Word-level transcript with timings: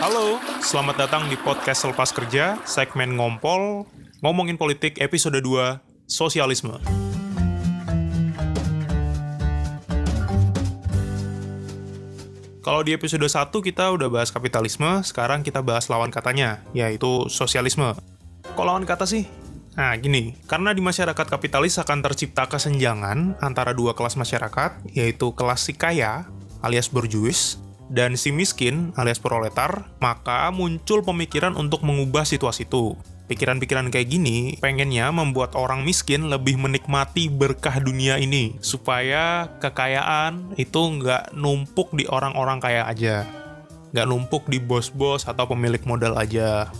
Halo, 0.00 0.40
selamat 0.64 0.96
datang 0.96 1.28
di 1.28 1.36
podcast 1.36 1.84
Selepas 1.84 2.08
Kerja, 2.08 2.56
segmen 2.64 3.20
Ngompol, 3.20 3.84
ngomongin 4.24 4.56
politik 4.56 4.96
episode 4.96 5.36
2, 5.44 5.76
Sosialisme. 6.08 6.80
Kalau 12.64 12.80
di 12.80 12.96
episode 12.96 13.28
1 13.28 13.52
kita 13.52 13.92
udah 13.92 14.08
bahas 14.08 14.32
kapitalisme, 14.32 15.04
sekarang 15.04 15.44
kita 15.44 15.60
bahas 15.60 15.92
lawan 15.92 16.08
katanya, 16.08 16.64
yaitu 16.72 17.28
sosialisme. 17.28 17.92
Kok 18.56 18.64
lawan 18.64 18.88
kata 18.88 19.04
sih? 19.04 19.28
Nah, 19.76 19.92
gini, 20.00 20.32
karena 20.48 20.72
di 20.72 20.80
masyarakat 20.80 21.28
kapitalis 21.28 21.76
akan 21.76 22.00
tercipta 22.00 22.48
kesenjangan 22.48 23.36
antara 23.44 23.76
dua 23.76 23.92
kelas 23.92 24.16
masyarakat, 24.16 24.80
yaitu 24.96 25.36
kelas 25.36 25.60
si 25.68 25.76
kaya 25.76 26.24
alias 26.64 26.88
berjuis 26.88 27.60
dan 27.90 28.14
si 28.14 28.30
miskin 28.30 28.94
alias 28.94 29.18
proletar, 29.18 29.90
maka 29.98 30.46
muncul 30.54 31.02
pemikiran 31.02 31.58
untuk 31.58 31.82
mengubah 31.82 32.22
situasi 32.22 32.70
itu. 32.70 32.94
Pikiran-pikiran 33.26 33.94
kayak 33.94 34.10
gini 34.10 34.58
pengennya 34.58 35.10
membuat 35.14 35.54
orang 35.54 35.86
miskin 35.86 36.30
lebih 36.30 36.58
menikmati 36.58 37.30
berkah 37.30 37.78
dunia 37.82 38.18
ini, 38.18 38.58
supaya 38.62 39.50
kekayaan 39.58 40.54
itu 40.54 40.78
nggak 40.78 41.34
numpuk 41.34 41.94
di 41.94 42.06
orang-orang 42.10 42.58
kaya 42.62 42.86
aja. 42.86 43.26
Nggak 43.90 44.06
numpuk 44.06 44.46
di 44.46 44.62
bos-bos 44.62 45.26
atau 45.26 45.46
pemilik 45.50 45.82
modal 45.86 46.14
aja. 46.18 46.70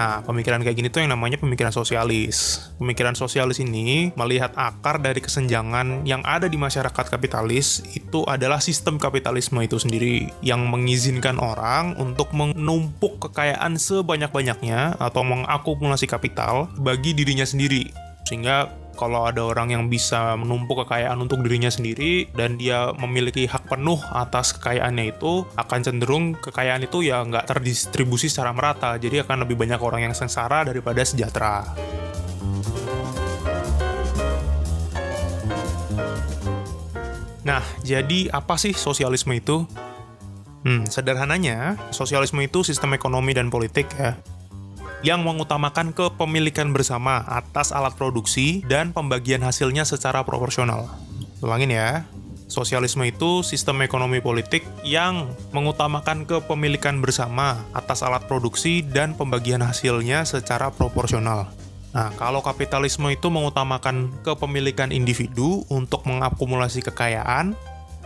Nah, 0.00 0.24
pemikiran 0.24 0.64
kayak 0.64 0.80
gini 0.80 0.88
tuh 0.88 1.04
yang 1.04 1.12
namanya 1.12 1.36
pemikiran 1.36 1.76
sosialis. 1.76 2.64
Pemikiran 2.80 3.12
sosialis 3.12 3.60
ini 3.60 4.16
melihat 4.16 4.48
akar 4.56 4.96
dari 4.96 5.20
kesenjangan 5.20 6.08
yang 6.08 6.24
ada 6.24 6.48
di 6.48 6.56
masyarakat 6.56 7.12
kapitalis 7.12 7.84
itu 7.92 8.24
adalah 8.24 8.64
sistem 8.64 8.96
kapitalisme 8.96 9.60
itu 9.60 9.76
sendiri 9.76 10.32
yang 10.40 10.64
mengizinkan 10.72 11.36
orang 11.36 12.00
untuk 12.00 12.32
menumpuk 12.32 13.20
kekayaan 13.28 13.76
sebanyak-banyaknya 13.76 14.96
atau 14.96 15.20
mengakumulasi 15.20 16.08
kapital 16.08 16.72
bagi 16.80 17.12
dirinya 17.12 17.44
sendiri. 17.44 17.92
Sehingga 18.24 18.79
kalau 19.00 19.24
ada 19.24 19.40
orang 19.40 19.72
yang 19.72 19.88
bisa 19.88 20.36
menumpuk 20.36 20.84
kekayaan 20.84 21.16
untuk 21.16 21.40
dirinya 21.40 21.72
sendiri 21.72 22.28
dan 22.36 22.60
dia 22.60 22.92
memiliki 23.00 23.48
hak 23.48 23.72
penuh 23.72 23.96
atas 24.12 24.52
kekayaannya 24.60 25.16
itu 25.16 25.48
akan 25.56 25.80
cenderung 25.80 26.36
kekayaan 26.36 26.84
itu 26.84 27.08
ya 27.08 27.24
nggak 27.24 27.48
terdistribusi 27.48 28.28
secara 28.28 28.52
merata. 28.52 29.00
Jadi 29.00 29.24
akan 29.24 29.48
lebih 29.48 29.56
banyak 29.56 29.80
orang 29.80 30.12
yang 30.12 30.12
sengsara 30.12 30.68
daripada 30.68 31.00
sejahtera. 31.00 31.64
Nah, 37.40 37.64
jadi 37.80 38.28
apa 38.36 38.60
sih 38.60 38.76
sosialisme 38.76 39.32
itu? 39.32 39.64
Hmm, 40.60 40.84
sederhananya, 40.84 41.80
sosialisme 41.88 42.44
itu 42.44 42.60
sistem 42.60 42.92
ekonomi 42.92 43.32
dan 43.32 43.48
politik 43.48 43.88
ya, 43.96 44.20
yang 45.00 45.24
mengutamakan 45.24 45.96
kepemilikan 45.96 46.76
bersama 46.76 47.24
atas 47.24 47.72
alat 47.72 47.96
produksi 47.96 48.60
dan 48.68 48.92
pembagian 48.92 49.40
hasilnya 49.40 49.88
secara 49.88 50.20
proporsional. 50.28 50.92
Ulangin 51.40 51.72
ya, 51.72 52.04
sosialisme 52.50 53.08
itu 53.08 53.40
sistem 53.40 53.80
ekonomi 53.80 54.20
politik 54.20 54.66
yang 54.84 55.32
mengutamakan 55.56 56.28
kepemilikan 56.28 57.00
bersama 57.00 57.64
atas 57.72 58.04
alat 58.04 58.28
produksi 58.28 58.84
dan 58.84 59.16
pembagian 59.16 59.64
hasilnya 59.64 60.28
secara 60.28 60.68
proporsional. 60.68 61.48
Nah, 61.90 62.14
kalau 62.14 62.38
kapitalisme 62.38 63.10
itu 63.10 63.32
mengutamakan 63.32 64.14
kepemilikan 64.22 64.94
individu 64.94 65.66
untuk 65.66 66.06
mengakumulasi 66.06 66.86
kekayaan, 66.86 67.58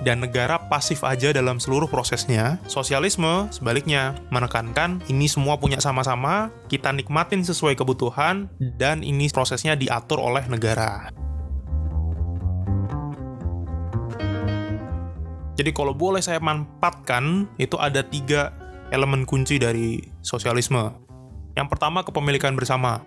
dan 0.02 0.26
negara 0.26 0.58
pasif 0.66 1.06
aja 1.06 1.30
dalam 1.30 1.62
seluruh 1.62 1.86
prosesnya. 1.86 2.58
Sosialisme 2.66 3.46
sebaliknya 3.54 4.18
menekankan 4.34 4.98
ini 5.06 5.30
semua 5.30 5.54
punya 5.60 5.78
sama-sama, 5.78 6.50
kita 6.66 6.90
nikmatin 6.90 7.46
sesuai 7.46 7.78
kebutuhan 7.78 8.50
dan 8.80 9.06
ini 9.06 9.30
prosesnya 9.30 9.78
diatur 9.78 10.18
oleh 10.18 10.42
negara. 10.50 11.12
Jadi 15.54 15.70
kalau 15.70 15.94
boleh 15.94 16.18
saya 16.18 16.42
manfaatkan, 16.42 17.46
itu 17.62 17.78
ada 17.78 18.02
tiga 18.02 18.50
elemen 18.90 19.22
kunci 19.22 19.62
dari 19.62 20.02
sosialisme. 20.18 20.90
Yang 21.54 21.68
pertama 21.70 22.02
kepemilikan 22.02 22.58
bersama. 22.58 23.06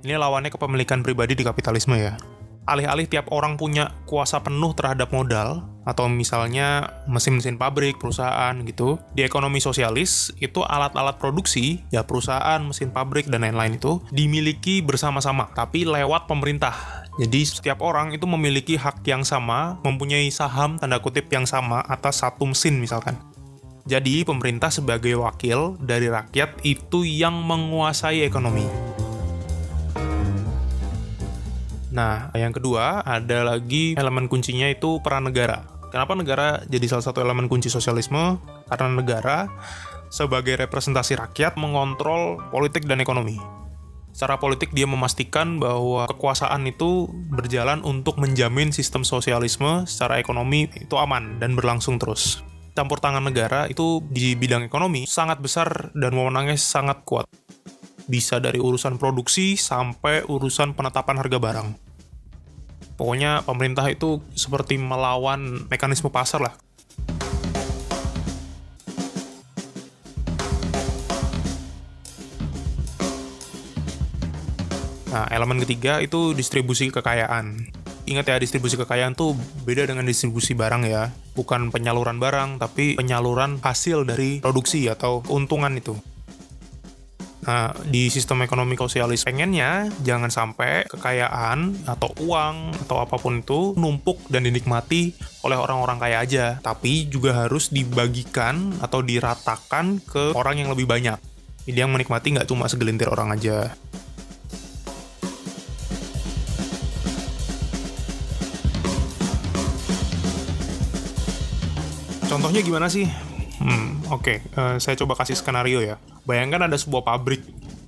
Ini 0.00 0.16
lawannya 0.16 0.48
kepemilikan 0.48 1.04
pribadi 1.04 1.36
di 1.36 1.44
kapitalisme 1.44 1.96
ya 1.96 2.16
alih-alih 2.64 3.08
tiap 3.08 3.28
orang 3.32 3.60
punya 3.60 3.92
kuasa 4.08 4.40
penuh 4.40 4.72
terhadap 4.72 5.12
modal 5.12 5.64
atau 5.84 6.08
misalnya 6.08 6.96
mesin-mesin 7.04 7.60
pabrik, 7.60 8.00
perusahaan 8.00 8.56
gitu. 8.64 8.96
Di 9.12 9.22
ekonomi 9.22 9.60
sosialis 9.60 10.32
itu 10.40 10.64
alat-alat 10.64 11.20
produksi, 11.20 11.84
ya 11.92 12.02
perusahaan, 12.08 12.60
mesin 12.64 12.88
pabrik 12.88 13.28
dan 13.28 13.44
lain-lain 13.44 13.76
itu 13.76 14.00
dimiliki 14.08 14.80
bersama-sama, 14.80 15.52
tapi 15.52 15.84
lewat 15.84 16.24
pemerintah. 16.24 17.04
Jadi 17.14 17.46
setiap 17.46 17.78
orang 17.84 18.10
itu 18.10 18.26
memiliki 18.26 18.74
hak 18.74 19.06
yang 19.06 19.22
sama, 19.22 19.78
mempunyai 19.86 20.26
saham 20.34 20.80
tanda 20.80 20.98
kutip 20.98 21.30
yang 21.30 21.46
sama 21.46 21.84
atas 21.86 22.24
satu 22.24 22.48
mesin 22.48 22.80
misalkan. 22.80 23.14
Jadi 23.84 24.24
pemerintah 24.24 24.72
sebagai 24.72 25.20
wakil 25.20 25.76
dari 25.76 26.08
rakyat 26.08 26.64
itu 26.64 27.04
yang 27.04 27.36
menguasai 27.44 28.24
ekonomi. 28.24 28.93
Nah, 31.94 32.34
yang 32.34 32.50
kedua 32.50 33.06
ada 33.06 33.46
lagi 33.46 33.94
elemen 33.94 34.26
kuncinya 34.26 34.66
itu 34.66 34.98
peran 34.98 35.30
negara. 35.30 35.62
Kenapa 35.94 36.18
negara 36.18 36.58
jadi 36.66 36.90
salah 36.90 37.06
satu 37.06 37.22
elemen 37.22 37.46
kunci 37.46 37.70
sosialisme? 37.70 38.42
Karena 38.66 38.98
negara 38.98 39.46
sebagai 40.10 40.58
representasi 40.58 41.14
rakyat 41.14 41.54
mengontrol 41.54 42.42
politik 42.50 42.90
dan 42.90 42.98
ekonomi. 42.98 43.38
Secara 44.10 44.42
politik 44.42 44.74
dia 44.74 44.90
memastikan 44.90 45.62
bahwa 45.62 46.10
kekuasaan 46.10 46.66
itu 46.66 47.06
berjalan 47.30 47.78
untuk 47.86 48.18
menjamin 48.18 48.74
sistem 48.74 49.06
sosialisme 49.06 49.86
secara 49.86 50.18
ekonomi 50.18 50.66
itu 50.74 50.98
aman 50.98 51.38
dan 51.38 51.54
berlangsung 51.54 52.02
terus. 52.02 52.42
Campur 52.74 52.98
tangan 52.98 53.22
negara 53.22 53.70
itu 53.70 54.02
di 54.10 54.34
bidang 54.34 54.66
ekonomi 54.66 55.06
sangat 55.06 55.38
besar 55.38 55.94
dan 55.94 56.10
wewenangnya 56.10 56.58
sangat 56.58 57.06
kuat. 57.06 57.30
Bisa 58.10 58.42
dari 58.42 58.58
urusan 58.58 58.98
produksi 58.98 59.54
sampai 59.54 60.26
urusan 60.26 60.74
penetapan 60.74 61.22
harga 61.22 61.38
barang. 61.38 61.83
Pokoknya 62.94 63.42
pemerintah 63.42 63.90
itu 63.90 64.22
seperti 64.38 64.78
melawan 64.78 65.66
mekanisme 65.66 66.14
pasar 66.14 66.46
lah. 66.46 66.54
Nah, 75.14 75.30
elemen 75.30 75.62
ketiga 75.62 76.02
itu 76.02 76.34
distribusi 76.34 76.90
kekayaan. 76.90 77.70
Ingat 78.04 78.34
ya, 78.34 78.36
distribusi 78.36 78.74
kekayaan 78.74 79.14
tuh 79.14 79.38
beda 79.62 79.86
dengan 79.86 80.02
distribusi 80.02 80.58
barang 80.58 80.82
ya. 80.90 81.14
Bukan 81.38 81.70
penyaluran 81.70 82.18
barang, 82.18 82.58
tapi 82.58 82.98
penyaluran 82.98 83.62
hasil 83.62 84.06
dari 84.10 84.42
produksi 84.42 84.90
atau 84.90 85.22
keuntungan 85.22 85.70
itu. 85.78 85.94
Nah, 87.44 87.76
di 87.84 88.08
sistem 88.08 88.40
ekonomi 88.40 88.72
sosialis 88.72 89.20
pengennya 89.20 89.92
jangan 90.00 90.32
sampai 90.32 90.88
kekayaan 90.88 91.84
atau 91.84 92.08
uang 92.24 92.72
atau 92.88 93.04
apa 93.04 93.20
pun 93.20 93.44
itu 93.44 93.76
numpuk 93.76 94.16
dan 94.32 94.48
dinikmati 94.48 95.12
oleh 95.44 95.60
orang-orang 95.60 96.00
kaya 96.00 96.24
aja, 96.24 96.44
tapi 96.64 97.04
juga 97.04 97.44
harus 97.44 97.68
dibagikan 97.68 98.72
atau 98.80 99.04
diratakan 99.04 100.00
ke 100.00 100.32
orang 100.32 100.64
yang 100.64 100.72
lebih 100.72 100.88
banyak. 100.88 101.20
Jadi 101.68 101.78
yang 101.84 101.92
menikmati 101.92 102.32
nggak 102.32 102.48
cuma 102.48 102.64
segelintir 102.64 103.12
orang 103.12 103.36
aja. 103.36 103.76
Contohnya 112.24 112.64
gimana 112.64 112.88
sih? 112.88 113.06
Hmm, 113.64 114.04
oke. 114.12 114.20
Okay. 114.20 114.38
Uh, 114.52 114.76
eh, 114.76 114.76
saya 114.78 114.94
coba 115.00 115.16
kasih 115.16 115.40
skenario 115.40 115.80
ya. 115.80 115.96
Bayangkan 116.28 116.68
ada 116.68 116.76
sebuah 116.76 117.02
pabrik. 117.02 117.40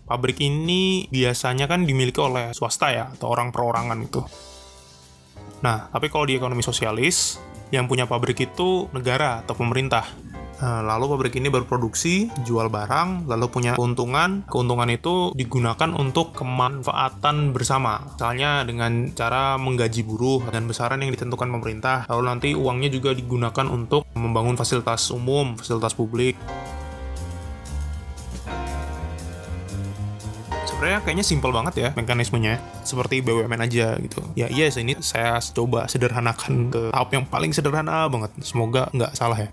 Pabrik 0.06 0.40
ini 0.40 1.04
biasanya 1.10 1.68
kan 1.68 1.84
dimiliki 1.84 2.22
oleh 2.22 2.54
swasta 2.56 2.94
ya, 2.94 3.12
atau 3.12 3.28
orang 3.28 3.52
perorangan 3.52 3.98
itu. 4.00 4.22
Nah, 5.60 5.90
tapi 5.90 6.08
kalau 6.08 6.24
di 6.30 6.38
ekonomi 6.38 6.62
sosialis, 6.62 7.42
yang 7.74 7.90
punya 7.90 8.06
pabrik 8.06 8.38
itu 8.38 8.86
negara 8.94 9.42
atau 9.42 9.58
pemerintah. 9.58 10.06
Nah, 10.56 10.80
lalu 10.80 11.04
pabrik 11.12 11.36
ini 11.36 11.52
berproduksi, 11.52 12.32
jual 12.48 12.72
barang, 12.72 13.28
lalu 13.28 13.46
punya 13.52 13.72
keuntungan. 13.76 14.48
Keuntungan 14.48 14.88
itu 14.88 15.36
digunakan 15.36 15.92
untuk 15.92 16.32
kemanfaatan 16.32 17.52
bersama. 17.52 18.16
Misalnya 18.16 18.64
dengan 18.64 19.12
cara 19.12 19.60
menggaji 19.60 20.00
buruh 20.00 20.40
dan 20.48 20.64
besaran 20.64 21.04
yang 21.04 21.12
ditentukan 21.12 21.52
pemerintah. 21.52 22.08
Lalu 22.08 22.22
nanti 22.24 22.48
uangnya 22.56 22.88
juga 22.88 23.12
digunakan 23.12 23.66
untuk 23.68 24.08
membangun 24.16 24.56
fasilitas 24.56 25.12
umum, 25.12 25.60
fasilitas 25.60 25.92
publik. 25.92 26.40
sebenarnya 30.76 31.00
kayaknya 31.08 31.24
simpel 31.24 31.56
banget 31.56 31.74
ya 31.80 31.88
mekanismenya 31.96 32.60
seperti 32.84 33.24
BUMN 33.24 33.64
aja 33.64 33.96
gitu 33.96 34.20
ya 34.36 34.44
yes 34.52 34.76
ini 34.76 34.92
saya 35.00 35.40
coba 35.40 35.88
sederhanakan 35.88 36.68
ke 36.68 36.92
tahap 36.92 37.08
yang 37.16 37.24
paling 37.24 37.48
sederhana 37.56 38.04
banget 38.12 38.36
semoga 38.44 38.92
nggak 38.92 39.16
salah 39.16 39.40
ya 39.40 39.48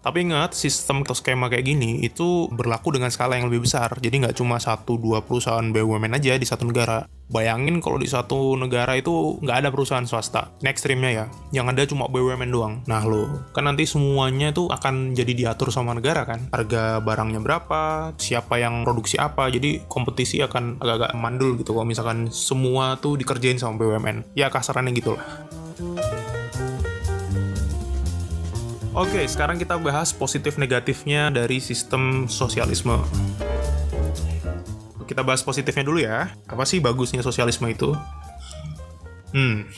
Tapi 0.00 0.24
ingat, 0.24 0.56
sistem 0.56 1.04
atau 1.04 1.12
skema 1.12 1.52
kayak 1.52 1.64
gini 1.68 2.00
itu 2.00 2.48
berlaku 2.48 2.96
dengan 2.96 3.12
skala 3.12 3.36
yang 3.36 3.52
lebih 3.52 3.68
besar. 3.68 3.92
Jadi 4.00 4.24
nggak 4.24 4.36
cuma 4.40 4.56
satu 4.56 4.96
dua 4.96 5.20
perusahaan 5.20 5.64
BUMN 5.64 6.16
aja 6.16 6.40
di 6.40 6.46
satu 6.48 6.64
negara. 6.64 7.04
Bayangin 7.30 7.78
kalau 7.84 8.00
di 8.00 8.08
satu 8.08 8.56
negara 8.56 8.96
itu 8.96 9.38
nggak 9.44 9.56
ada 9.60 9.68
perusahaan 9.68 10.02
swasta. 10.08 10.56
Ini 10.64 10.68
ekstrimnya 10.72 11.10
ya. 11.12 11.24
Yang 11.52 11.66
ada 11.76 11.82
cuma 11.92 12.08
BUMN 12.08 12.50
doang. 12.50 12.80
Nah 12.88 13.04
lo, 13.04 13.52
kan 13.52 13.68
nanti 13.68 13.84
semuanya 13.84 14.56
itu 14.56 14.66
akan 14.72 15.12
jadi 15.12 15.32
diatur 15.36 15.68
sama 15.68 15.92
negara 15.92 16.24
kan. 16.24 16.48
Harga 16.48 17.04
barangnya 17.04 17.44
berapa, 17.44 18.16
siapa 18.16 18.56
yang 18.56 18.88
produksi 18.88 19.20
apa. 19.20 19.52
Jadi 19.52 19.84
kompetisi 19.84 20.40
akan 20.40 20.80
agak-agak 20.80 21.12
mandul 21.20 21.60
gitu 21.60 21.76
kalau 21.76 21.86
misalkan 21.86 22.32
semua 22.32 22.96
tuh 22.96 23.20
dikerjain 23.20 23.60
sama 23.60 23.76
BUMN. 23.76 24.32
Ya 24.32 24.48
kasarannya 24.48 24.96
gitu 24.96 25.14
lah. 25.14 25.28
Oke, 28.90 29.22
sekarang 29.30 29.54
kita 29.54 29.78
bahas 29.78 30.10
positif 30.10 30.58
negatifnya 30.58 31.30
dari 31.30 31.62
sistem 31.62 32.26
sosialisme. 32.26 32.98
Kita 35.06 35.22
bahas 35.22 35.46
positifnya 35.46 35.86
dulu 35.86 36.02
ya. 36.02 36.34
Apa 36.50 36.66
sih 36.66 36.82
bagusnya 36.82 37.22
sosialisme 37.22 37.70
itu? 37.70 37.94
Hmm, 39.30 39.70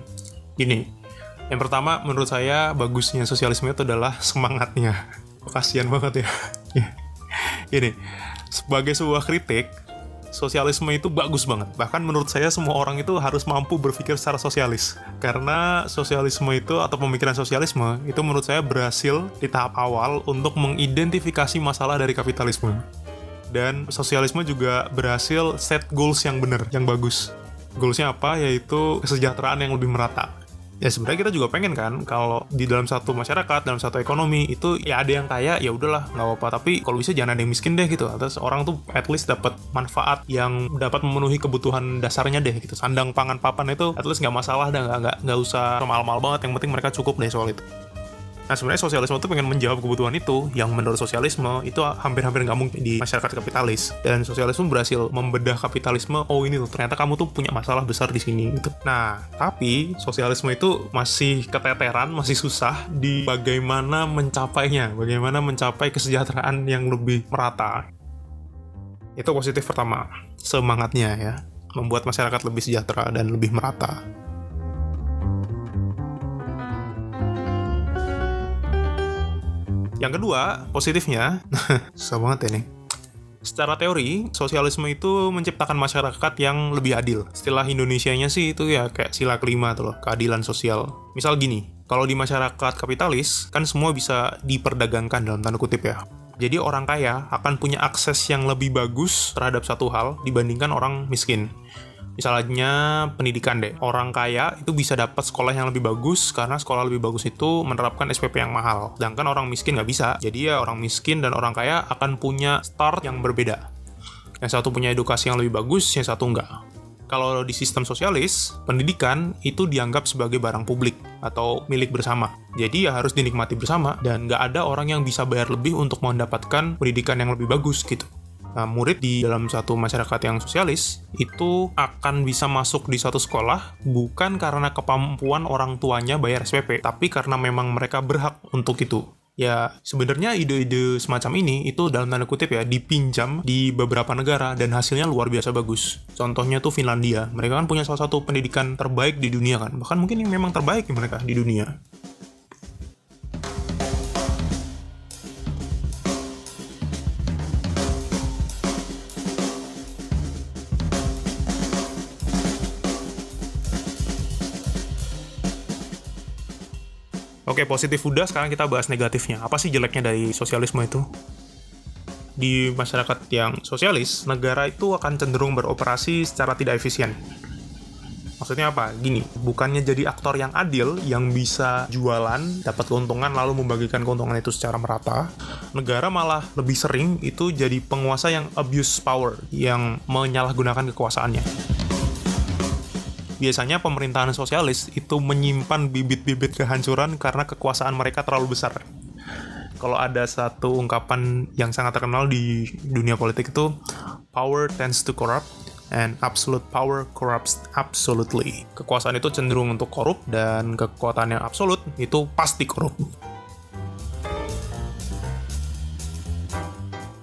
gini. 0.60 0.84
Yang 1.48 1.60
pertama, 1.64 2.04
menurut 2.04 2.28
saya 2.28 2.76
bagusnya 2.76 3.24
sosialisme 3.24 3.72
itu 3.72 3.88
adalah 3.88 4.20
semangatnya. 4.20 5.08
Kasian 5.48 5.88
banget 5.88 6.20
ya. 6.20 6.28
Gini, 7.72 7.96
sebagai 8.52 8.92
sebuah 8.92 9.24
kritik, 9.24 9.72
sosialisme 10.30 10.88
itu 10.94 11.10
bagus 11.10 11.44
banget. 11.44 11.68
Bahkan 11.74 12.00
menurut 12.00 12.30
saya 12.30 12.48
semua 12.48 12.76
orang 12.76 13.00
itu 13.00 13.16
harus 13.18 13.44
mampu 13.44 13.76
berpikir 13.76 14.16
secara 14.16 14.40
sosialis. 14.40 14.96
Karena 15.20 15.84
sosialisme 15.90 16.48
itu 16.54 16.78
atau 16.78 16.96
pemikiran 16.96 17.34
sosialisme 17.34 18.00
itu 18.06 18.20
menurut 18.22 18.46
saya 18.46 18.62
berhasil 18.62 19.26
di 19.42 19.48
tahap 19.50 19.74
awal 19.74 20.22
untuk 20.24 20.54
mengidentifikasi 20.54 21.58
masalah 21.58 21.98
dari 21.98 22.14
kapitalisme. 22.14 22.72
Dan 23.48 23.88
sosialisme 23.88 24.44
juga 24.44 24.92
berhasil 24.92 25.56
set 25.56 25.88
goals 25.90 26.20
yang 26.22 26.38
benar, 26.38 26.68
yang 26.68 26.84
bagus. 26.84 27.32
Goalsnya 27.80 28.12
apa? 28.12 28.36
Yaitu 28.36 29.00
kesejahteraan 29.00 29.64
yang 29.64 29.72
lebih 29.74 29.88
merata 29.88 30.37
ya 30.78 30.88
sebenarnya 30.90 31.26
kita 31.26 31.32
juga 31.34 31.50
pengen 31.50 31.74
kan 31.74 32.06
kalau 32.06 32.46
di 32.50 32.64
dalam 32.64 32.86
satu 32.86 33.10
masyarakat 33.10 33.66
dalam 33.66 33.82
satu 33.82 33.98
ekonomi 33.98 34.46
itu 34.46 34.78
ya 34.78 35.02
ada 35.02 35.10
yang 35.10 35.26
kaya 35.26 35.58
ya 35.58 35.70
udahlah 35.74 36.06
nggak 36.14 36.26
apa-apa. 36.26 36.62
Tapi 36.62 36.82
kalau 36.86 37.02
bisa 37.02 37.10
jangan 37.10 37.34
ada 37.34 37.42
yang 37.42 37.50
miskin 37.50 37.74
deh 37.74 37.86
gitu. 37.90 38.06
Terus 38.06 38.38
orang 38.38 38.62
tuh 38.62 38.78
at 38.94 39.10
least 39.10 39.26
dapat 39.26 39.54
manfaat 39.74 40.22
yang 40.30 40.70
dapat 40.78 41.02
memenuhi 41.02 41.42
kebutuhan 41.42 41.98
dasarnya 41.98 42.38
deh 42.38 42.54
gitu. 42.62 42.78
Sandang 42.78 43.10
pangan 43.10 43.42
papan 43.42 43.74
itu 43.74 43.94
at 43.98 44.06
least 44.06 44.22
nggak 44.22 44.34
masalah 44.34 44.70
dah 44.70 44.98
nggak 44.98 45.26
nggak 45.26 45.38
usah 45.38 45.82
mahal-mahal 45.82 46.22
banget. 46.22 46.46
Yang 46.46 46.52
penting 46.62 46.72
mereka 46.72 46.88
cukup 46.94 47.18
deh 47.18 47.30
soal 47.30 47.50
itu 47.50 47.62
Nah 48.48 48.56
sebenarnya 48.56 48.80
sosialisme 48.80 49.20
itu 49.20 49.28
pengen 49.28 49.46
menjawab 49.46 49.84
kebutuhan 49.84 50.16
itu 50.16 50.48
yang 50.56 50.72
menurut 50.72 50.96
sosialisme 50.96 51.60
itu 51.68 51.84
hampir-hampir 51.84 52.48
nggak 52.48 52.56
mungkin 52.56 52.80
di 52.80 52.96
masyarakat 52.96 53.28
kapitalis 53.28 53.92
dan 54.00 54.24
sosialisme 54.24 54.72
berhasil 54.72 55.12
membedah 55.12 55.60
kapitalisme 55.60 56.24
oh 56.24 56.48
ini 56.48 56.56
loh 56.56 56.66
ternyata 56.66 56.96
kamu 56.96 57.20
tuh 57.20 57.28
punya 57.28 57.52
masalah 57.52 57.84
besar 57.84 58.08
di 58.08 58.16
sini 58.16 58.56
gitu. 58.56 58.72
Nah 58.88 59.20
tapi 59.36 59.92
sosialisme 60.00 60.48
itu 60.48 60.88
masih 60.96 61.44
keteteran 61.44 62.08
masih 62.08 62.34
susah 62.34 62.88
di 62.88 63.28
bagaimana 63.28 64.08
mencapainya 64.08 64.96
bagaimana 64.96 65.44
mencapai 65.44 65.92
kesejahteraan 65.92 66.64
yang 66.64 66.88
lebih 66.88 67.28
merata. 67.28 67.92
Itu 69.12 69.36
positif 69.36 69.68
pertama 69.68 70.08
semangatnya 70.40 71.10
ya 71.20 71.34
membuat 71.76 72.08
masyarakat 72.08 72.40
lebih 72.48 72.64
sejahtera 72.64 73.12
dan 73.12 73.28
lebih 73.28 73.52
merata. 73.52 74.00
Yang 79.98 80.22
kedua, 80.22 80.70
positifnya, 80.70 81.42
susah 81.98 82.18
banget 82.22 82.54
nih. 82.54 82.64
Secara 83.42 83.74
teori, 83.78 84.30
sosialisme 84.30 84.86
itu 84.90 85.30
menciptakan 85.30 85.74
masyarakat 85.74 86.32
yang 86.38 86.74
lebih 86.74 86.94
adil. 86.94 87.20
Istilah 87.34 87.66
Indonesia-nya 87.66 88.30
sih 88.30 88.54
itu 88.54 88.70
ya 88.70 88.90
kayak 88.90 89.14
sila 89.14 89.38
kelima 89.42 89.74
tuh 89.74 89.90
loh, 89.90 89.96
keadilan 90.02 90.42
sosial. 90.46 90.90
Misal 91.18 91.38
gini, 91.38 91.66
kalau 91.90 92.06
di 92.06 92.14
masyarakat 92.14 92.78
kapitalis, 92.78 93.50
kan 93.50 93.66
semua 93.66 93.90
bisa 93.90 94.38
diperdagangkan 94.46 95.22
dalam 95.22 95.42
tanda 95.42 95.58
kutip 95.58 95.86
ya. 95.86 96.02
Jadi 96.38 96.62
orang 96.62 96.86
kaya 96.86 97.26
akan 97.34 97.58
punya 97.58 97.82
akses 97.82 98.22
yang 98.30 98.46
lebih 98.46 98.70
bagus 98.70 99.34
terhadap 99.34 99.66
satu 99.66 99.90
hal 99.90 100.22
dibandingkan 100.22 100.70
orang 100.70 101.10
miskin. 101.10 101.50
Misalnya 102.18 103.06
pendidikan 103.14 103.62
deh, 103.62 103.78
orang 103.78 104.10
kaya 104.10 104.58
itu 104.58 104.74
bisa 104.74 104.98
dapat 104.98 105.22
sekolah 105.22 105.54
yang 105.54 105.70
lebih 105.70 105.86
bagus 105.86 106.34
karena 106.34 106.58
sekolah 106.58 106.82
lebih 106.90 106.98
bagus 106.98 107.30
itu 107.30 107.62
menerapkan 107.62 108.10
SPP 108.10 108.42
yang 108.42 108.50
mahal. 108.50 108.98
Sedangkan 108.98 109.30
orang 109.30 109.46
miskin 109.46 109.78
nggak 109.78 109.86
bisa. 109.86 110.18
Jadi 110.18 110.50
ya 110.50 110.58
orang 110.58 110.82
miskin 110.82 111.22
dan 111.22 111.30
orang 111.30 111.54
kaya 111.54 111.86
akan 111.86 112.18
punya 112.18 112.58
start 112.66 113.06
yang 113.06 113.22
berbeda. 113.22 113.70
Yang 114.42 114.50
satu 114.58 114.74
punya 114.74 114.90
edukasi 114.90 115.30
yang 115.30 115.38
lebih 115.38 115.62
bagus, 115.62 115.86
yang 115.94 116.02
satu 116.02 116.26
enggak. 116.26 116.50
Kalau 117.06 117.40
di 117.40 117.54
sistem 117.54 117.86
sosialis, 117.86 118.52
pendidikan 118.66 119.32
itu 119.40 119.70
dianggap 119.70 120.04
sebagai 120.04 120.42
barang 120.42 120.66
publik 120.66 120.98
atau 121.22 121.64
milik 121.70 121.94
bersama. 121.94 122.34
Jadi 122.58 122.90
ya 122.90 122.98
harus 122.98 123.14
dinikmati 123.14 123.54
bersama 123.54 123.94
dan 124.02 124.26
nggak 124.26 124.52
ada 124.52 124.66
orang 124.66 124.90
yang 124.90 125.00
bisa 125.06 125.22
bayar 125.22 125.48
lebih 125.54 125.72
untuk 125.72 126.02
mendapatkan 126.02 126.76
pendidikan 126.76 127.16
yang 127.16 127.30
lebih 127.32 127.46
bagus 127.46 127.86
gitu. 127.86 128.04
Nah, 128.58 128.66
murid 128.66 128.98
di 128.98 129.22
dalam 129.22 129.46
satu 129.46 129.78
masyarakat 129.78 130.18
yang 130.26 130.42
sosialis 130.42 131.06
itu 131.14 131.70
akan 131.78 132.26
bisa 132.26 132.50
masuk 132.50 132.90
di 132.90 132.98
satu 132.98 133.22
sekolah 133.22 133.78
bukan 133.86 134.34
karena 134.34 134.74
kemampuan 134.74 135.46
orang 135.46 135.78
tuanya 135.78 136.18
bayar 136.18 136.42
SPP, 136.42 136.82
tapi 136.82 137.06
karena 137.06 137.38
memang 137.38 137.70
mereka 137.70 138.02
berhak 138.02 138.42
untuk 138.50 138.82
itu. 138.82 139.06
Ya, 139.38 139.78
sebenarnya 139.86 140.34
ide-ide 140.34 140.98
semacam 140.98 141.38
ini 141.38 141.70
itu 141.70 141.86
dalam 141.94 142.10
tanda 142.10 142.26
kutip 142.26 142.50
ya 142.50 142.66
dipinjam 142.66 143.46
di 143.46 143.70
beberapa 143.70 144.10
negara 144.10 144.58
dan 144.58 144.74
hasilnya 144.74 145.06
luar 145.06 145.30
biasa 145.30 145.54
bagus. 145.54 146.02
Contohnya 146.18 146.58
tuh 146.58 146.74
Finlandia. 146.74 147.30
Mereka 147.30 147.54
kan 147.54 147.70
punya 147.70 147.86
salah 147.86 148.02
satu 148.02 148.26
pendidikan 148.26 148.74
terbaik 148.74 149.22
di 149.22 149.30
dunia 149.30 149.62
kan. 149.62 149.78
Bahkan 149.78 149.94
mungkin 149.94 150.26
yang 150.26 150.34
memang 150.34 150.50
terbaik 150.50 150.90
mereka 150.90 151.22
di 151.22 151.38
dunia. 151.38 151.70
Oke, 167.58 167.66
positif 167.66 168.06
udah, 168.06 168.22
sekarang 168.22 168.54
kita 168.54 168.70
bahas 168.70 168.86
negatifnya. 168.86 169.42
Apa 169.42 169.58
sih 169.58 169.66
jeleknya 169.66 170.14
dari 170.14 170.30
sosialisme 170.30 170.78
itu? 170.78 171.02
Di 172.38 172.70
masyarakat 172.70 173.26
yang 173.34 173.58
sosialis, 173.66 174.30
negara 174.30 174.70
itu 174.70 174.94
akan 174.94 175.18
cenderung 175.18 175.58
beroperasi 175.58 176.22
secara 176.22 176.54
tidak 176.54 176.78
efisien. 176.78 177.18
Maksudnya 178.38 178.70
apa? 178.70 178.94
Gini, 178.94 179.26
bukannya 179.42 179.82
jadi 179.82 180.06
aktor 180.06 180.38
yang 180.38 180.54
adil, 180.54 181.02
yang 181.02 181.34
bisa 181.34 181.90
jualan, 181.90 182.62
dapat 182.62 182.84
keuntungan, 182.86 183.34
lalu 183.34 183.58
membagikan 183.58 184.06
keuntungan 184.06 184.38
itu 184.38 184.54
secara 184.54 184.78
merata, 184.78 185.26
negara 185.74 186.14
malah 186.14 186.46
lebih 186.54 186.78
sering 186.78 187.18
itu 187.26 187.50
jadi 187.50 187.82
penguasa 187.82 188.30
yang 188.30 188.46
abuse 188.54 189.02
power, 189.02 189.34
yang 189.50 189.98
menyalahgunakan 190.06 190.94
kekuasaannya 190.94 191.67
biasanya 193.38 193.78
pemerintahan 193.78 194.34
sosialis 194.34 194.90
itu 194.94 195.18
menyimpan 195.22 195.90
bibit-bibit 195.90 196.58
kehancuran 196.58 197.16
karena 197.16 197.46
kekuasaan 197.46 197.94
mereka 197.94 198.26
terlalu 198.26 198.58
besar. 198.58 198.82
Kalau 199.78 199.94
ada 199.94 200.26
satu 200.26 200.74
ungkapan 200.74 201.46
yang 201.54 201.70
sangat 201.70 201.94
terkenal 201.94 202.26
di 202.26 202.66
dunia 202.82 203.14
politik 203.14 203.54
itu 203.54 203.70
power 204.34 204.66
tends 204.74 205.06
to 205.06 205.14
corrupt 205.14 205.46
and 205.94 206.18
absolute 206.20 206.66
power 206.74 207.06
corrupts 207.14 207.62
absolutely. 207.78 208.66
Kekuasaan 208.74 209.16
itu 209.16 209.30
cenderung 209.30 209.70
untuk 209.70 209.88
korup 209.88 210.18
dan 210.26 210.74
kekuatan 210.74 211.38
yang 211.38 211.42
absolut 211.46 211.78
itu 211.96 212.26
pasti 212.34 212.66
korup. 212.66 212.94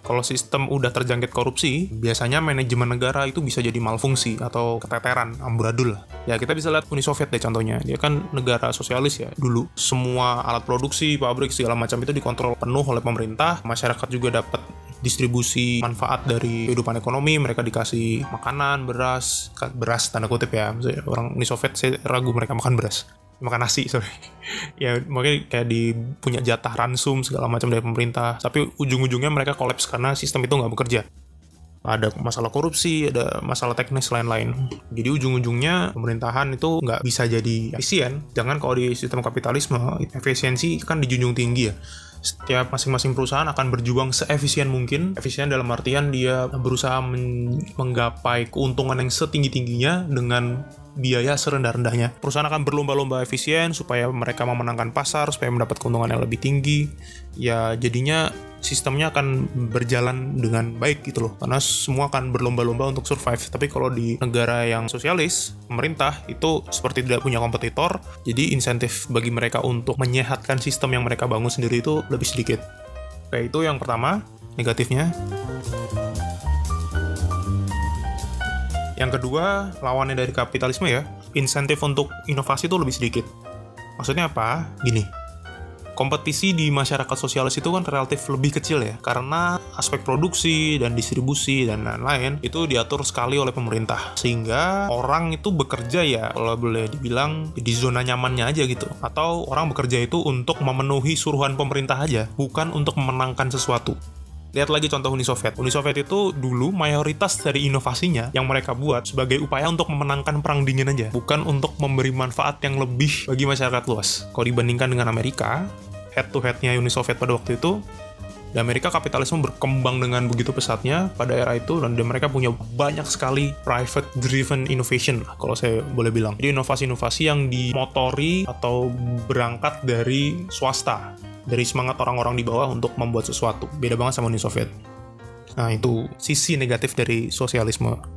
Kalau 0.06 0.22
sistem 0.22 0.70
udah 0.70 0.94
terjangkit 0.94 1.34
korupsi, 1.34 1.90
biasanya 1.90 2.38
manajemen 2.38 2.94
negara 2.94 3.26
itu 3.26 3.42
bisa 3.42 3.60
jadi 3.60 3.76
malfungsi 3.82 4.38
atau 4.38 4.78
keteteran, 4.78 5.42
amburadul. 5.42 5.98
Ya 6.30 6.38
kita 6.38 6.54
bisa 6.54 6.70
lihat 6.70 6.86
Uni 6.94 7.02
Soviet 7.02 7.34
deh 7.34 7.42
contohnya. 7.42 7.82
Dia 7.82 7.98
kan 7.98 8.30
negara 8.30 8.70
sosialis 8.70 9.18
ya 9.18 9.34
dulu. 9.34 9.66
Semua 9.74 10.46
alat 10.46 10.62
produksi, 10.62 11.18
pabrik 11.18 11.50
segala 11.50 11.74
macam 11.74 11.98
itu 12.06 12.14
dikontrol 12.14 12.54
penuh 12.54 12.86
oleh 12.86 13.02
pemerintah. 13.02 13.66
Masyarakat 13.66 14.08
juga 14.14 14.40
dapat 14.46 14.62
distribusi 15.06 15.86
manfaat 15.86 16.26
dari 16.26 16.66
kehidupan 16.66 16.98
ekonomi 16.98 17.38
mereka 17.38 17.62
dikasih 17.62 18.26
makanan 18.26 18.90
beras 18.90 19.54
beras 19.78 20.10
tanda 20.10 20.26
kutip 20.26 20.50
ya 20.50 20.74
orang 21.06 21.38
Uni 21.38 21.46
Soviet 21.46 21.78
saya 21.78 22.02
ragu 22.10 22.34
mereka 22.34 22.58
makan 22.58 22.74
beras 22.74 23.06
makan 23.44 23.68
nasi 23.68 23.88
sorry 23.92 24.08
ya 24.84 25.00
mungkin 25.06 25.50
kayak 25.52 25.68
di 25.68 25.92
punya 26.24 26.40
jatah 26.40 26.72
ransum 26.72 27.24
segala 27.24 27.52
macam 27.52 27.68
dari 27.68 27.84
pemerintah 27.84 28.40
tapi 28.40 28.68
ujung-ujungnya 28.80 29.32
mereka 29.32 29.58
kolaps 29.58 29.88
karena 29.90 30.16
sistem 30.16 30.44
itu 30.48 30.56
nggak 30.56 30.72
bekerja 30.72 31.02
ada 31.86 32.10
masalah 32.18 32.50
korupsi, 32.50 33.14
ada 33.14 33.40
masalah 33.46 33.78
teknis 33.78 34.10
lain-lain. 34.10 34.74
Jadi 34.90 35.10
ujung-ujungnya 35.22 35.94
pemerintahan 35.94 36.58
itu 36.58 36.82
nggak 36.82 37.06
bisa 37.06 37.30
jadi 37.30 37.78
efisien. 37.78 38.26
Jangan 38.34 38.58
kalau 38.58 38.74
di 38.74 38.98
sistem 38.98 39.22
kapitalisme 39.22 39.78
efisiensi 40.18 40.82
kan 40.82 40.98
dijunjung 40.98 41.38
tinggi 41.38 41.70
ya. 41.70 41.78
Setiap 42.26 42.74
masing-masing 42.74 43.14
perusahaan 43.14 43.46
akan 43.46 43.70
berjuang 43.70 44.10
seefisien 44.10 44.66
mungkin. 44.66 45.14
Efisien 45.14 45.46
dalam 45.46 45.70
artian 45.70 46.10
dia 46.10 46.50
berusaha 46.50 46.98
men- 47.06 47.62
menggapai 47.78 48.50
keuntungan 48.50 48.98
yang 48.98 49.14
setinggi-tingginya 49.14 50.10
dengan 50.10 50.66
biaya 50.98 51.38
serendah-rendahnya. 51.38 52.18
Perusahaan 52.18 52.50
akan 52.50 52.66
berlomba-lomba 52.66 53.22
efisien 53.22 53.78
supaya 53.78 54.10
mereka 54.10 54.42
memenangkan 54.48 54.90
pasar, 54.90 55.30
supaya 55.30 55.54
mendapat 55.54 55.78
keuntungan 55.78 56.10
yang 56.10 56.24
lebih 56.24 56.42
tinggi. 56.42 56.90
Ya 57.38 57.78
jadinya 57.78 58.34
sistemnya 58.66 59.14
akan 59.14 59.46
berjalan 59.70 60.42
dengan 60.42 60.74
baik 60.82 61.06
gitu 61.06 61.30
loh. 61.30 61.34
Karena 61.38 61.62
semua 61.62 62.10
akan 62.10 62.34
berlomba-lomba 62.34 62.90
untuk 62.90 63.06
survive. 63.06 63.38
Tapi 63.46 63.70
kalau 63.70 63.94
di 63.94 64.18
negara 64.18 64.66
yang 64.66 64.90
sosialis, 64.90 65.54
pemerintah 65.70 66.26
itu 66.26 66.66
seperti 66.74 67.06
tidak 67.06 67.22
punya 67.22 67.38
kompetitor, 67.38 68.02
jadi 68.26 68.58
insentif 68.58 69.06
bagi 69.14 69.30
mereka 69.30 69.62
untuk 69.62 70.02
menyehatkan 70.02 70.58
sistem 70.58 70.98
yang 70.98 71.06
mereka 71.06 71.30
bangun 71.30 71.54
sendiri 71.54 71.86
itu 71.86 72.02
lebih 72.10 72.26
sedikit. 72.26 72.58
Oke, 73.30 73.46
itu 73.46 73.62
yang 73.62 73.78
pertama, 73.78 74.26
negatifnya. 74.58 75.14
Yang 78.96 79.20
kedua, 79.20 79.76
lawannya 79.84 80.16
dari 80.16 80.32
kapitalisme 80.32 80.88
ya, 80.88 81.04
insentif 81.36 81.84
untuk 81.84 82.10
inovasi 82.32 82.72
itu 82.72 82.80
lebih 82.80 82.96
sedikit. 82.96 83.28
Maksudnya 84.00 84.32
apa? 84.32 84.72
Gini, 84.88 85.04
kompetisi 85.96 86.52
di 86.52 86.68
masyarakat 86.70 87.18
sosialis 87.18 87.58
itu 87.58 87.72
kan 87.72 87.88
relatif 87.88 88.28
lebih 88.28 88.60
kecil 88.60 88.84
ya, 88.84 89.00
karena 89.00 89.58
aspek 89.80 90.04
produksi 90.04 90.78
dan 90.78 90.94
distribusi 90.94 91.66
dan 91.66 91.88
lain-lain 91.88 92.44
itu 92.44 92.68
diatur 92.68 93.02
sekali 93.08 93.40
oleh 93.40 93.56
pemerintah. 93.56 94.14
Sehingga 94.20 94.92
orang 94.92 95.34
itu 95.34 95.50
bekerja 95.50 96.04
ya, 96.04 96.36
kalau 96.36 96.60
boleh 96.60 96.92
dibilang 96.92 97.56
di 97.56 97.74
zona 97.74 98.04
nyamannya 98.04 98.46
aja 98.52 98.64
gitu. 98.68 98.92
Atau 99.00 99.48
orang 99.48 99.72
bekerja 99.72 100.04
itu 100.04 100.22
untuk 100.22 100.60
memenuhi 100.60 101.16
suruhan 101.16 101.56
pemerintah 101.56 102.04
aja, 102.04 102.28
bukan 102.36 102.76
untuk 102.76 103.00
memenangkan 103.00 103.48
sesuatu. 103.50 103.96
Lihat 104.56 104.72
lagi 104.72 104.88
contoh 104.88 105.12
Uni 105.12 105.28
Soviet. 105.28 105.60
Uni 105.60 105.68
Soviet 105.68 106.00
itu 106.00 106.32
dulu 106.32 106.72
mayoritas 106.72 107.44
dari 107.44 107.68
inovasinya 107.68 108.32
yang 108.32 108.48
mereka 108.48 108.72
buat 108.72 109.04
sebagai 109.04 109.44
upaya 109.44 109.68
untuk 109.68 109.92
memenangkan 109.92 110.40
perang 110.40 110.64
dingin 110.64 110.88
aja, 110.88 111.12
bukan 111.12 111.44
untuk 111.44 111.76
memberi 111.76 112.16
manfaat 112.16 112.64
yang 112.64 112.80
lebih 112.80 113.28
bagi 113.28 113.44
masyarakat 113.44 113.84
luas. 113.92 114.24
Kalau 114.32 114.48
dibandingkan 114.48 114.88
dengan 114.88 115.12
Amerika, 115.12 115.68
head 116.16 116.32
to 116.32 116.40
headnya 116.40 116.72
Uni 116.80 116.88
Soviet 116.88 117.20
pada 117.20 117.36
waktu 117.36 117.60
itu, 117.60 117.84
di 118.56 118.64
Amerika 118.64 118.88
kapitalisme 118.88 119.44
berkembang 119.44 120.00
dengan 120.00 120.32
begitu 120.32 120.56
pesatnya 120.56 121.12
pada 121.20 121.36
era 121.36 121.60
itu 121.60 121.76
dan 121.84 121.92
mereka 122.00 122.32
punya 122.32 122.56
banyak 122.80 123.04
sekali 123.04 123.52
private 123.68 124.08
driven 124.24 124.64
innovation 124.72 125.28
lah 125.28 125.36
kalau 125.36 125.60
saya 125.60 125.84
boleh 125.84 126.08
bilang. 126.08 126.40
Jadi 126.40 126.56
inovasi-inovasi 126.56 127.22
yang 127.28 127.52
dimotori 127.52 128.48
atau 128.48 128.88
berangkat 129.28 129.84
dari 129.84 130.48
swasta 130.48 131.20
dari 131.44 131.68
semangat 131.68 132.00
orang-orang 132.00 132.40
di 132.40 132.48
bawah 132.48 132.72
untuk 132.72 132.96
membuat 132.96 133.28
sesuatu. 133.28 133.68
Beda 133.76 134.00
banget 134.00 134.24
sama 134.24 134.32
Uni 134.32 134.40
Soviet. 134.40 134.72
Nah, 135.60 135.72
itu 135.76 136.08
sisi 136.16 136.56
negatif 136.56 136.96
dari 136.96 137.28
sosialisme. 137.32 138.15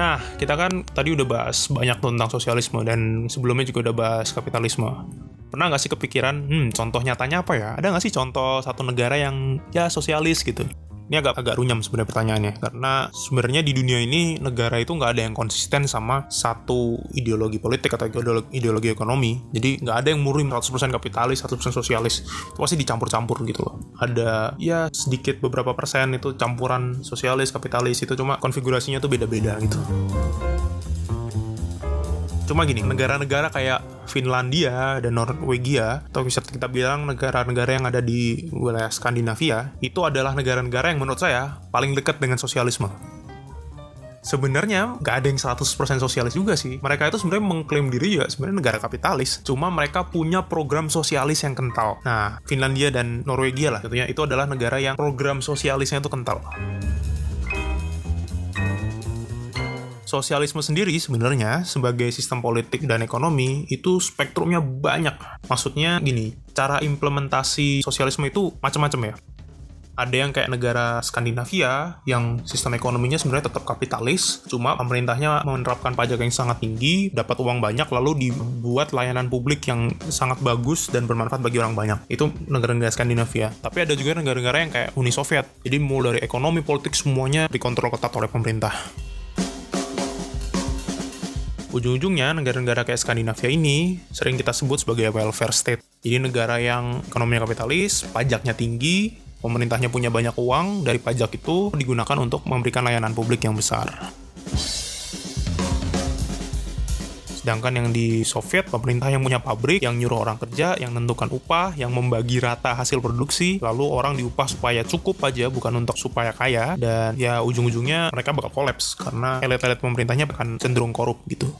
Nah, 0.00 0.16
kita 0.40 0.56
kan 0.56 0.80
tadi 0.80 1.12
udah 1.12 1.28
bahas 1.28 1.68
banyak 1.68 2.00
tentang 2.00 2.32
sosialisme 2.32 2.80
dan 2.88 3.28
sebelumnya 3.28 3.68
juga 3.68 3.84
udah 3.84 3.94
bahas 3.94 4.32
kapitalisme. 4.32 4.88
Pernah 5.52 5.68
nggak 5.68 5.82
sih 5.82 5.92
kepikiran, 5.92 6.48
hmm, 6.48 6.66
contoh 6.72 7.04
nyatanya 7.04 7.44
apa 7.44 7.52
ya? 7.52 7.68
Ada 7.76 7.92
nggak 7.92 8.04
sih 8.08 8.14
contoh 8.14 8.64
satu 8.64 8.80
negara 8.80 9.20
yang 9.20 9.60
ya 9.76 9.92
sosialis 9.92 10.40
gitu? 10.40 10.64
Ini 11.10 11.18
agak 11.18 11.42
agak 11.42 11.58
runyam 11.58 11.82
sebenarnya 11.82 12.06
pertanyaannya 12.06 12.52
karena 12.62 13.10
sebenarnya 13.10 13.66
di 13.66 13.74
dunia 13.74 13.98
ini 13.98 14.38
negara 14.38 14.78
itu 14.78 14.94
nggak 14.94 15.10
ada 15.10 15.26
yang 15.26 15.34
konsisten 15.34 15.90
sama 15.90 16.30
satu 16.30 17.02
ideologi 17.18 17.58
politik 17.58 17.98
atau 17.98 18.06
ideologi, 18.06 18.46
ideologi 18.54 18.94
ekonomi. 18.94 19.42
Jadi 19.50 19.82
nggak 19.82 19.96
ada 20.06 20.08
yang 20.14 20.22
murni 20.22 20.46
100% 20.46 20.70
kapitalis, 20.94 21.42
100% 21.42 21.74
sosialis. 21.74 22.22
Itu 22.54 22.62
pasti 22.62 22.78
dicampur-campur 22.78 23.42
gitu 23.42 23.66
loh. 23.66 23.82
Ada 23.98 24.54
ya 24.62 24.86
sedikit 24.94 25.42
beberapa 25.42 25.74
persen 25.74 26.14
itu 26.14 26.38
campuran 26.38 27.02
sosialis, 27.02 27.50
kapitalis 27.50 27.98
itu 28.06 28.14
cuma 28.14 28.38
konfigurasinya 28.38 29.02
tuh 29.02 29.10
beda-beda 29.10 29.58
gitu. 29.58 29.82
Cuma 32.46 32.62
gini, 32.70 32.86
negara-negara 32.86 33.50
kayak 33.50 33.99
Finlandia 34.10 34.98
dan 34.98 35.14
Norwegia, 35.14 36.02
atau 36.10 36.26
bisa 36.26 36.42
kita 36.42 36.66
bilang 36.66 37.06
negara-negara 37.06 37.78
yang 37.78 37.86
ada 37.86 38.02
di 38.02 38.50
wilayah 38.50 38.90
Skandinavia, 38.90 39.78
itu 39.78 40.02
adalah 40.02 40.34
negara-negara 40.34 40.90
yang 40.90 40.98
menurut 40.98 41.22
saya 41.22 41.62
paling 41.70 41.94
dekat 41.94 42.18
dengan 42.18 42.36
sosialisme. 42.36 42.90
Sebenarnya 44.20 45.00
nggak 45.00 45.16
ada 45.16 45.26
yang 45.32 45.40
100% 45.40 45.96
sosialis 45.96 46.36
juga 46.36 46.52
sih. 46.52 46.76
Mereka 46.76 47.08
itu 47.08 47.16
sebenarnya 47.16 47.40
mengklaim 47.40 47.88
diri 47.88 48.20
ya 48.20 48.28
sebenarnya 48.28 48.56
negara 48.60 48.78
kapitalis. 48.82 49.40
Cuma 49.40 49.72
mereka 49.72 50.04
punya 50.12 50.44
program 50.44 50.92
sosialis 50.92 51.40
yang 51.40 51.56
kental. 51.56 51.96
Nah, 52.04 52.36
Finlandia 52.44 52.92
dan 52.92 53.24
Norwegia 53.24 53.72
lah 53.72 53.80
tentunya 53.80 54.04
itu 54.04 54.20
adalah 54.20 54.44
negara 54.44 54.76
yang 54.76 55.00
program 55.00 55.40
sosialisnya 55.40 56.04
itu 56.04 56.12
kental. 56.12 56.44
Sosialisme 60.10 60.58
sendiri 60.58 60.90
sebenarnya 60.98 61.62
sebagai 61.62 62.10
sistem 62.10 62.42
politik 62.42 62.82
dan 62.82 63.06
ekonomi 63.06 63.70
itu 63.70 64.02
spektrumnya 64.02 64.58
banyak. 64.58 65.14
Maksudnya 65.46 66.02
gini, 66.02 66.34
cara 66.50 66.82
implementasi 66.82 67.86
sosialisme 67.86 68.26
itu 68.26 68.50
macam-macam 68.58 69.14
ya. 69.14 69.16
Ada 70.00 70.16
yang 70.16 70.32
kayak 70.32 70.48
negara 70.48 71.04
Skandinavia 71.04 72.00
yang 72.08 72.40
sistem 72.48 72.72
ekonominya 72.72 73.20
sebenarnya 73.20 73.52
tetap 73.52 73.68
kapitalis, 73.68 74.40
cuma 74.48 74.72
pemerintahnya 74.80 75.44
menerapkan 75.44 75.92
pajak 75.92 76.24
yang 76.24 76.32
sangat 76.32 76.56
tinggi, 76.64 77.12
dapat 77.12 77.36
uang 77.36 77.60
banyak, 77.60 77.84
lalu 77.92 78.32
dibuat 78.32 78.96
layanan 78.96 79.28
publik 79.28 79.60
yang 79.68 79.92
sangat 80.08 80.40
bagus 80.40 80.88
dan 80.88 81.04
bermanfaat 81.04 81.44
bagi 81.44 81.60
orang 81.60 81.76
banyak. 81.76 82.00
Itu 82.08 82.32
negara-negara 82.48 82.88
Skandinavia. 82.88 83.52
Tapi 83.60 83.84
ada 83.84 83.92
juga 83.92 84.16
negara-negara 84.16 84.56
yang 84.64 84.72
kayak 84.72 84.90
Uni 84.96 85.12
Soviet. 85.12 85.44
Jadi 85.68 85.76
mulai 85.76 86.16
dari 86.16 86.24
ekonomi, 86.24 86.64
politik 86.64 86.96
semuanya 86.96 87.44
dikontrol 87.52 87.92
ketat 87.92 88.16
oleh 88.16 88.32
pemerintah 88.32 88.72
ujung-ujungnya 91.70 92.34
negara-negara 92.36 92.82
kayak 92.82 93.00
Skandinavia 93.00 93.50
ini 93.50 93.98
sering 94.10 94.36
kita 94.36 94.50
sebut 94.50 94.82
sebagai 94.82 95.10
welfare 95.14 95.54
state. 95.54 95.82
Jadi 96.02 96.18
negara 96.18 96.58
yang 96.58 97.02
ekonominya 97.06 97.46
kapitalis, 97.46 98.04
pajaknya 98.10 98.52
tinggi, 98.52 99.14
pemerintahnya 99.40 99.88
punya 99.88 100.12
banyak 100.12 100.36
uang, 100.36 100.84
dari 100.84 101.00
pajak 101.00 101.40
itu 101.40 101.72
digunakan 101.72 102.16
untuk 102.20 102.44
memberikan 102.44 102.84
layanan 102.84 103.16
publik 103.16 103.44
yang 103.44 103.56
besar. 103.56 103.88
Sedangkan 107.50 107.82
yang 107.82 107.90
di 107.90 108.22
Soviet, 108.22 108.70
pemerintah 108.70 109.10
yang 109.10 109.26
punya 109.26 109.42
pabrik, 109.42 109.82
yang 109.82 109.98
nyuruh 109.98 110.22
orang 110.22 110.38
kerja, 110.38 110.78
yang 110.78 110.94
menentukan 110.94 111.34
upah, 111.34 111.74
yang 111.74 111.90
membagi 111.90 112.38
rata 112.38 112.78
hasil 112.78 113.02
produksi, 113.02 113.58
lalu 113.58 113.90
orang 113.90 114.14
diupah 114.14 114.46
supaya 114.46 114.86
cukup 114.86 115.18
aja, 115.26 115.50
bukan 115.50 115.82
untuk 115.82 115.98
supaya 115.98 116.30
kaya, 116.30 116.78
dan 116.78 117.18
ya 117.18 117.42
ujung-ujungnya 117.42 118.14
mereka 118.14 118.30
bakal 118.30 118.54
kolaps, 118.54 118.94
karena 118.94 119.42
elit-elit 119.42 119.82
pemerintahnya 119.82 120.30
akan 120.30 120.62
cenderung 120.62 120.94
korup 120.94 121.26
gitu. 121.26 121.50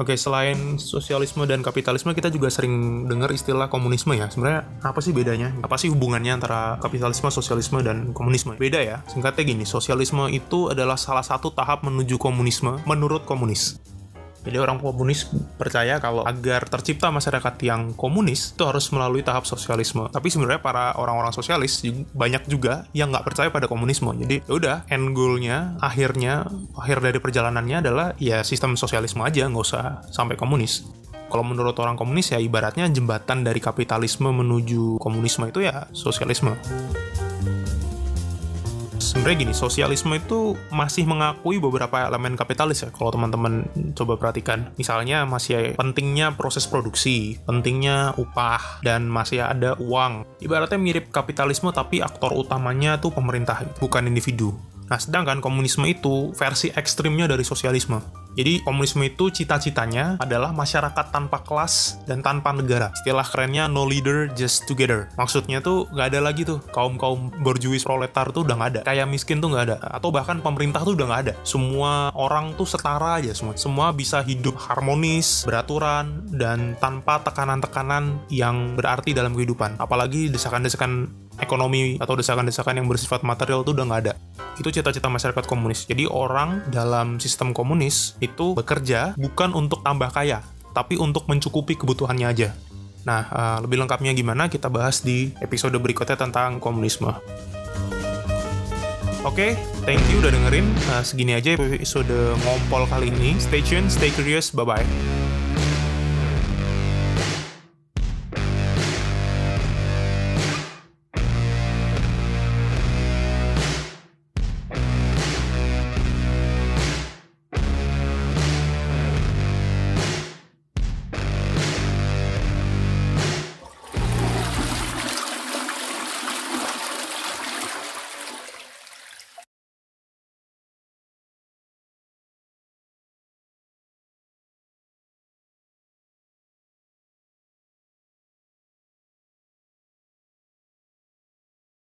Oke, 0.00 0.16
selain 0.16 0.80
sosialisme 0.80 1.44
dan 1.44 1.60
kapitalisme, 1.60 2.16
kita 2.16 2.32
juga 2.32 2.48
sering 2.48 3.04
dengar 3.04 3.28
istilah 3.36 3.68
komunisme 3.68 4.16
ya. 4.16 4.32
Sebenarnya 4.32 4.64
apa 4.80 4.96
sih 5.04 5.12
bedanya? 5.12 5.52
Apa 5.60 5.76
sih 5.76 5.92
hubungannya 5.92 6.40
antara 6.40 6.80
kapitalisme, 6.80 7.28
sosialisme, 7.28 7.84
dan 7.84 8.16
komunisme? 8.16 8.56
Beda 8.56 8.80
ya. 8.80 9.04
Singkatnya 9.12 9.44
gini, 9.44 9.68
sosialisme 9.68 10.32
itu 10.32 10.72
adalah 10.72 10.96
salah 10.96 11.20
satu 11.20 11.52
tahap 11.52 11.84
menuju 11.84 12.16
komunisme 12.16 12.80
menurut 12.88 13.28
komunis. 13.28 13.76
Jadi 14.40 14.56
orang 14.56 14.80
komunis 14.80 15.28
percaya 15.60 16.00
kalau 16.00 16.24
agar 16.24 16.64
tercipta 16.64 17.12
masyarakat 17.12 17.54
yang 17.60 17.92
komunis 17.92 18.56
itu 18.56 18.62
harus 18.64 18.88
melalui 18.90 19.20
tahap 19.20 19.44
sosialisme. 19.44 20.08
Tapi 20.08 20.28
sebenarnya 20.32 20.64
para 20.64 20.96
orang-orang 20.96 21.32
sosialis 21.32 21.84
banyak 22.16 22.48
juga 22.48 22.88
yang 22.96 23.12
nggak 23.12 23.26
percaya 23.26 23.48
pada 23.52 23.68
komunisme. 23.68 24.08
Jadi 24.16 24.40
ya 24.44 24.52
udah 24.56 24.76
end 24.88 25.12
goalnya 25.12 25.76
akhirnya 25.84 26.48
akhir 26.72 27.04
dari 27.04 27.18
perjalanannya 27.20 27.76
adalah 27.84 28.06
ya 28.16 28.40
sistem 28.40 28.80
sosialisme 28.80 29.20
aja 29.20 29.44
nggak 29.44 29.64
usah 29.64 30.04
sampai 30.08 30.40
komunis. 30.40 30.88
Kalau 31.30 31.46
menurut 31.46 31.78
orang 31.78 31.94
komunis 31.94 32.34
ya 32.34 32.42
ibaratnya 32.42 32.90
jembatan 32.90 33.46
dari 33.46 33.62
kapitalisme 33.62 34.34
menuju 34.34 34.98
komunisme 34.98 35.46
itu 35.46 35.62
ya 35.62 35.86
sosialisme 35.94 36.58
sebenarnya 39.10 39.50
gini, 39.50 39.54
sosialisme 39.54 40.14
itu 40.14 40.54
masih 40.70 41.02
mengakui 41.02 41.58
beberapa 41.58 42.06
elemen 42.06 42.38
kapitalis 42.38 42.86
ya, 42.86 42.94
kalau 42.94 43.10
teman-teman 43.10 43.66
coba 43.98 44.14
perhatikan. 44.14 44.70
Misalnya 44.78 45.26
masih 45.26 45.74
pentingnya 45.74 46.38
proses 46.38 46.70
produksi, 46.70 47.42
pentingnya 47.42 48.14
upah, 48.14 48.78
dan 48.86 49.10
masih 49.10 49.42
ada 49.42 49.74
uang. 49.82 50.22
Ibaratnya 50.38 50.78
mirip 50.78 51.10
kapitalisme 51.10 51.74
tapi 51.74 51.98
aktor 51.98 52.30
utamanya 52.38 53.02
tuh 53.02 53.10
pemerintah, 53.10 53.66
bukan 53.82 54.06
individu. 54.06 54.54
Nah, 54.86 54.98
sedangkan 54.98 55.38
komunisme 55.38 55.86
itu 55.86 56.34
versi 56.34 56.70
ekstrimnya 56.74 57.30
dari 57.30 57.46
sosialisme. 57.46 58.19
Jadi 58.38 58.62
komunisme 58.62 59.02
itu 59.06 59.32
cita-citanya 59.32 60.16
adalah 60.22 60.54
masyarakat 60.54 61.06
tanpa 61.10 61.42
kelas 61.42 62.02
dan 62.06 62.22
tanpa 62.22 62.54
negara. 62.54 62.94
Istilah 62.94 63.26
kerennya 63.26 63.66
no 63.66 63.86
leader 63.86 64.30
just 64.38 64.70
together. 64.70 65.10
Maksudnya 65.18 65.58
tuh 65.58 65.90
nggak 65.90 66.06
ada 66.14 66.20
lagi 66.22 66.42
tuh 66.46 66.62
kaum-kaum 66.70 67.30
berjuis 67.42 67.82
proletar 67.82 68.30
tuh 68.30 68.46
udah 68.46 68.54
nggak 68.56 68.70
ada. 68.76 68.80
Kayak 68.86 69.10
miskin 69.10 69.42
tuh 69.42 69.50
nggak 69.50 69.64
ada. 69.66 69.76
Atau 69.82 70.14
bahkan 70.14 70.38
pemerintah 70.38 70.82
tuh 70.86 70.94
udah 70.94 71.06
nggak 71.10 71.22
ada. 71.26 71.34
Semua 71.42 72.14
orang 72.14 72.54
tuh 72.54 72.68
setara 72.68 73.18
aja 73.18 73.34
semua. 73.34 73.54
Semua 73.58 73.90
bisa 73.90 74.22
hidup 74.22 74.54
harmonis, 74.56 75.42
beraturan, 75.42 76.26
dan 76.30 76.78
tanpa 76.78 77.22
tekanan-tekanan 77.26 78.22
yang 78.30 78.78
berarti 78.78 79.10
dalam 79.10 79.34
kehidupan. 79.34 79.80
Apalagi 79.82 80.30
desakan-desakan 80.30 81.10
ekonomi 81.40 81.96
atau 81.98 82.14
desakan-desakan 82.14 82.78
yang 82.80 82.86
bersifat 82.86 83.24
material 83.26 83.64
itu 83.64 83.72
udah 83.72 83.84
nggak 83.88 84.00
ada. 84.06 84.14
Itu 84.60 84.68
cita-cita 84.70 85.08
masyarakat 85.08 85.44
komunis. 85.48 85.88
Jadi 85.88 86.06
orang 86.06 86.68
dalam 86.68 87.18
sistem 87.18 87.50
komunis 87.50 88.14
itu 88.20 88.54
bekerja 88.54 89.16
bukan 89.16 89.56
untuk 89.56 89.82
tambah 89.82 90.12
kaya, 90.12 90.44
tapi 90.76 91.00
untuk 91.00 91.26
mencukupi 91.26 91.74
kebutuhannya 91.74 92.26
aja. 92.28 92.48
Nah, 93.08 93.22
uh, 93.32 93.58
lebih 93.64 93.80
lengkapnya 93.80 94.12
gimana 94.12 94.52
kita 94.52 94.68
bahas 94.68 95.00
di 95.00 95.32
episode 95.40 95.76
berikutnya 95.80 96.20
tentang 96.20 96.60
komunisme. 96.60 97.10
Oke, 99.20 99.36
okay, 99.36 99.50
thank 99.84 100.00
you 100.08 100.20
udah 100.20 100.32
dengerin. 100.32 100.64
Uh, 100.88 101.04
segini 101.04 101.36
aja 101.36 101.56
episode 101.56 102.12
ngompol 102.44 102.88
kali 102.88 103.12
ini. 103.12 103.36
Stay 103.36 103.60
tuned, 103.60 103.92
stay 103.92 104.08
curious, 104.12 104.48
bye-bye. 104.52 105.09